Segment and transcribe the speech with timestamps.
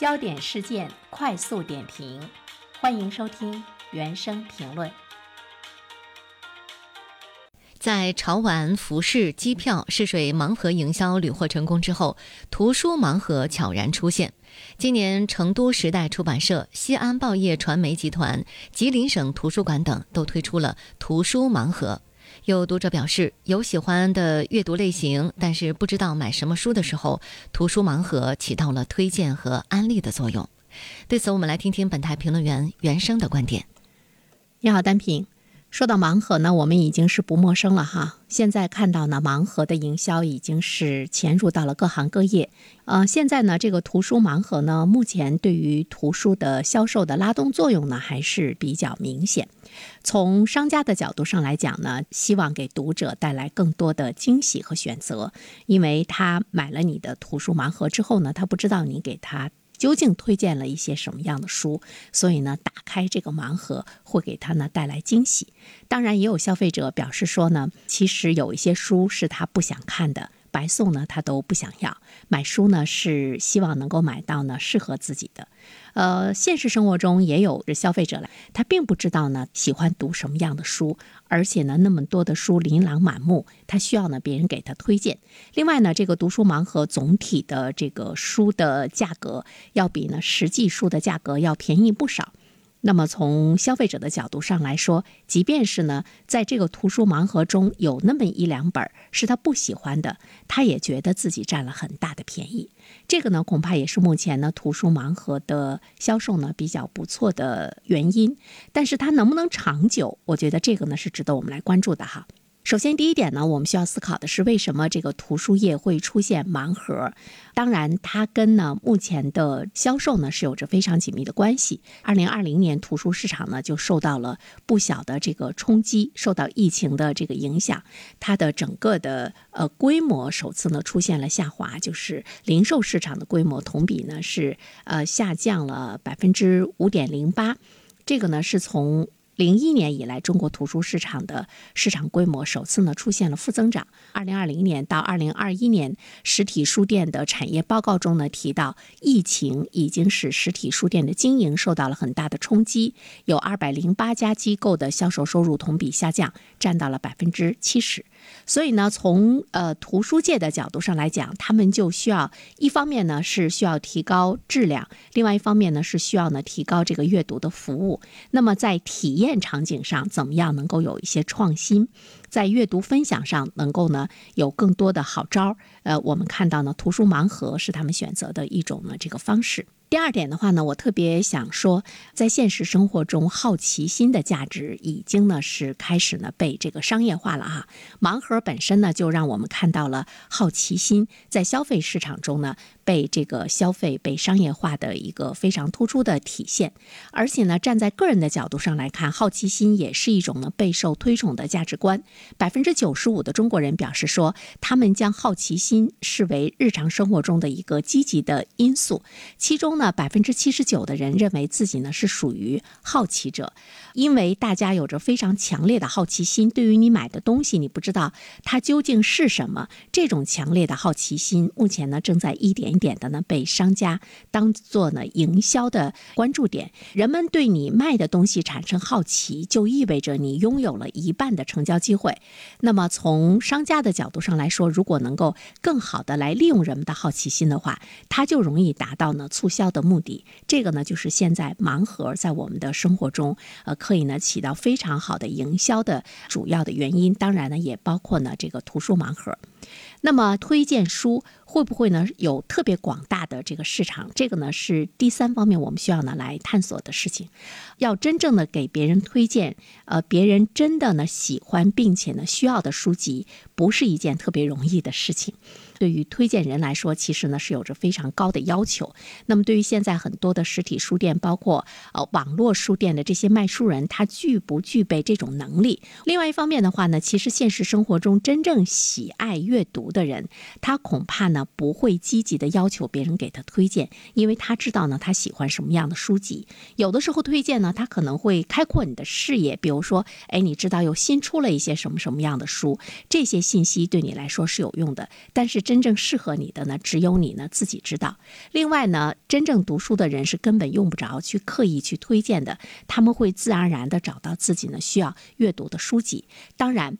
[0.00, 2.26] 焦点事件快速点评，
[2.80, 4.90] 欢迎收听原声评论。
[7.78, 12.16] 在潮玩、服饰、机票试水盲盒营销屡获成功之后，
[12.50, 14.32] 图书盲盒悄然出现。
[14.78, 18.42] 今年，成都时代出版社、西安报业传媒集团、
[18.72, 22.00] 吉林省图书馆等都推出了图书盲盒。
[22.46, 27.20] 有读者表示，有喜欢的阅读类型，但是不知道买什么书的时候，
[27.52, 30.48] 图书盲盒起到了推荐和安利的作用。
[31.06, 33.66] 对此，我们来听听本台评论员原生的观点。
[34.60, 35.26] 你好，单品。
[35.70, 38.16] 说到盲盒呢，我们已经是不陌生了哈。
[38.28, 42.50] 现在看到呢，盲盒的营销已经是潜入到了各行各业。
[42.86, 49.48] 呃，现在呢，这个图书盲盒呢，目前对于图书的销售的拉动作用呢，还是比较明显。
[50.02, 55.32] 从商家的角度上来讲呢，希望给读者带来更多的惊喜和选择，
[55.66, 59.50] 因为他买了你的图书盲盒之后呢，他不知道你给他。
[59.80, 61.80] 究竟推荐了一些什么样的书？
[62.12, 65.54] 所以呢，打开这个盲盒会给他呢带来惊喜。
[65.88, 70.30] 当然，也有消费者表示说呢，其实有一些书是他不想看的。
[70.50, 71.96] 白送呢，他都不想要。
[72.28, 75.48] 买书呢，是希望能够买到呢适合自己的。
[75.94, 85.18] 呃，现实生活中也有消费者来，他并不知道呢喜欢读什么样的书，而且呢那么多的书琳琅满目，他需要呢别人给他推荐。
[85.54, 92.32] 另外呢，这个读书盲盒总体的这个书的价格要比呢实际书的价格要便宜不少。
[92.82, 100.16] 那么从消费者的角度上来说，即便是呢，在这个图书盲盒中有那么一两本是他不喜欢的，
[100.48, 102.70] 他也觉得自己占了很大的便宜。
[103.06, 108.36] 这个呢，恐怕也是目前呢图书盲盒的销售呢比较不错的原因。
[108.72, 112.26] 但是它能不能长久，我觉得这个呢是值得我们来关注的哈。
[112.62, 117.12] 首先，第一点呢，我们需要思考的是，为什么这个图书业会出现盲盒？
[117.54, 121.80] 当然，它跟呢目前的销售呢是有着非常紧密的关系。
[122.02, 127.82] 二零二零年，图书市场呢就受到了不小的这个冲击，受到疫情的这个影响，
[128.20, 137.56] 它的整个的呃规模首次呢出现了下滑，就是零售市场的规模同比呢是呃下降了百分之五点零八，
[138.04, 139.08] 这个呢是从。
[139.40, 143.86] 零一年以来，中国图书市场的市场规模首次呢出现了负增长。
[144.12, 158.04] 二零二零年到二零二一年，实体书店的产业报告中呢提到，疫情已经使实体书店的经营受到了很大的冲击，有二百零八家机构的销售收入同比下降，占到了百分之七十。
[158.46, 168.00] 所以呢，从呃图书界的角度上来讲，他们就需要一方面呢是需要提高质量，另外一方面呢是需要呢提高这个阅读的服务。
[168.30, 171.88] 那么在体验场景上怎么样能够有一些创新，
[172.28, 175.56] 在阅读分享上能够呢有更多的好招儿？
[175.82, 179.66] 呃，我们看到呢，图书盲盒是他们选择的一种呢这个方式。
[179.90, 181.82] 第二点的话呢，我特别想说，
[182.14, 187.66] 在现实生活中，好奇心的价值已经呢是开始呢被这个商业化了哈。
[188.00, 196.72] 盲盒本身呢就让我们看到了好奇心在消费市场中呢被这个消费被商业化的一个非常突出的体现。
[197.10, 202.04] 而且呢，站在个人的角度上来看，好奇心也是一种呢备受推崇的价值观。
[202.38, 209.02] 百分之九十五的中国人表示说，他们将好奇心视为日常生活中的一个积极的因素，
[209.36, 209.79] 其中。
[209.80, 213.54] 那百分之七十九的人认为自己呢是属于好奇者，
[213.94, 216.50] 因为大家有着非常强烈的好奇心。
[216.50, 218.12] 对于你买的东西，你不知道
[218.44, 226.72] 它究竟是什么，这种强烈的好奇心，目前呢正在一点一点的呢被商家当做呢营销的关注点。
[226.92, 232.18] 人们对你卖的东西产生好奇，就意味着你拥有了一半的成交机会。
[232.60, 237.80] 那么从商家的角度上来说，如果能够更好的来利用人们的好奇心的话，
[238.10, 239.69] 它就容易达到呢促销。
[239.70, 247.14] 的目的，这个呢，就是现在盲盒在我们的生活中，呃，可以呢起到非常好的营销的主要的原因。
[247.14, 249.38] 当然呢，也包括呢这个图书盲盒。
[250.00, 254.10] 那么推荐书会不会呢有特别广大的这个市场？
[254.14, 257.28] 这个呢是第三方面我们需要呢来探索的事情。
[257.78, 265.34] 要真正的给别人推荐，呃，别人真的呢喜欢并且呢需要的书籍，不是一件特别容易的事情。
[265.78, 268.94] 对于推荐人来说，其实呢是有着非常高的要求。
[269.26, 275.82] 那么对于现在很多的实体书店，包括呃网络书店的这些卖书人，他具不具备这种能力？
[276.04, 279.89] 另外一方面的话呢，其实现实生活中真正喜爱阅读。
[279.90, 280.28] 的人，
[280.60, 286.46] 他恐怕呢不会积极的要求别人给他推荐，因为他知道呢他喜欢什么样的书籍。
[286.76, 292.78] 有的时候推荐呢，他可能会开阔你的视野，比如说，哎，你知道又新出了一些什么什么样的书，
[293.08, 295.08] 这些信息对你来说是有用的。
[295.32, 298.16] 但是真正适合你的呢，只有你呢自己知道。
[298.52, 306.24] 另外呢，真正读书的人是根本用不着去刻意去推荐的，他们会自然而然的找到自己呢需要阅读的书籍。
[306.56, 306.98] 当然。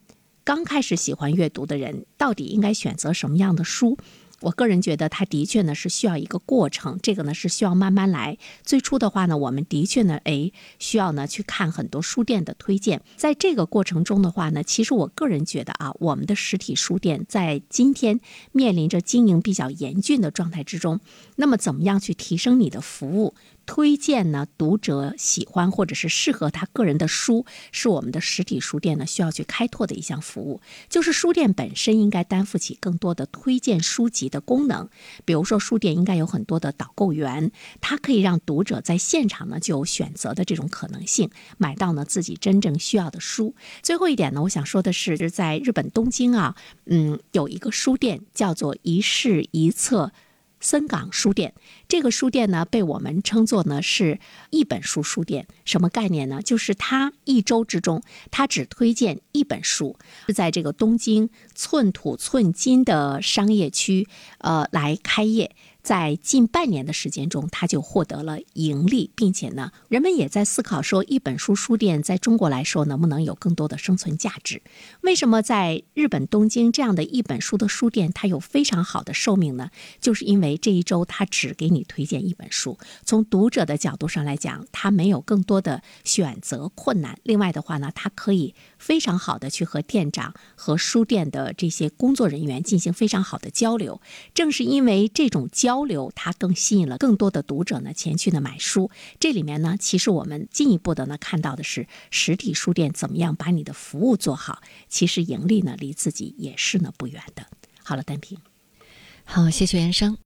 [0.51, 3.97] 刚开始喜欢阅读的人，到底应该选择什么样的书？
[4.41, 8.37] 我个人觉得，他的确呢是需要一个过程，这个呢是需要慢慢来。
[8.65, 10.51] 最初的话呢，我们的确呢，哎，
[10.81, 13.01] 需要呢去看很多书店的推荐。
[13.17, 18.19] 在这个过程中的话呢，其实我个人觉得啊，我们的实体书店在今天
[18.51, 20.99] 面临着经营比较严峻的状态之中，
[21.37, 23.37] 那么怎么样去提升你的服务？
[23.71, 30.61] 推荐呢，读者喜欢或者是适合他个人的书，是我们的实体书店呢需要去开拓的一项服务。
[30.89, 34.89] 就是书店本身应该担负起更多的推荐书籍的功能。
[35.25, 43.55] 比如说，书店应该有很多的导购员，他可以让读者在现场呢就有选择的这种可能性，买到呢自己真正需要的书。
[43.85, 46.57] 最后一点呢，我想说的是，在日本东京啊，
[46.87, 50.11] 嗯，有一个书店叫做一室一册。
[50.61, 51.55] 森港书店
[51.89, 54.21] 这个书店呢，被我们称作呢是
[54.51, 55.49] 一本书书店。
[55.65, 56.41] 什么概念呢？
[56.43, 59.97] 就是它一周之中，它只推荐一本书，
[60.35, 64.07] 在这个东京寸土寸金的商业区，
[64.39, 65.57] 呃，来开业。
[65.83, 74.63] 在近半年的时间中，他就获得了盈利，并且呢，人们也在思考说，一本书书店在中国来说能不能有更多的生存价值？
[75.01, 79.71] 为什么在日本东京这样的一本书的书店，它有非常好的寿命呢？
[80.01, 87.19] 就是因为这一周它只给你推荐一本书，从读者的角度上来讲，它没有更多的选择困难。
[87.23, 94.01] 另外的话呢，它可以非常好的去和店长和书店的这些工作人员进行非常好的交流。
[94.35, 98.91] 正是因为这种交交流，它更吸引了更多的读者呢前去呢买书。
[99.21, 107.47] 这里面呢，其实我们进一步的呢看到的是实体书店怎么样把你的服务做好，其实盈利呢离自己也是呢不远的。
[107.85, 108.39] 好了，单平，
[109.25, 110.19] 好，谢谢袁生。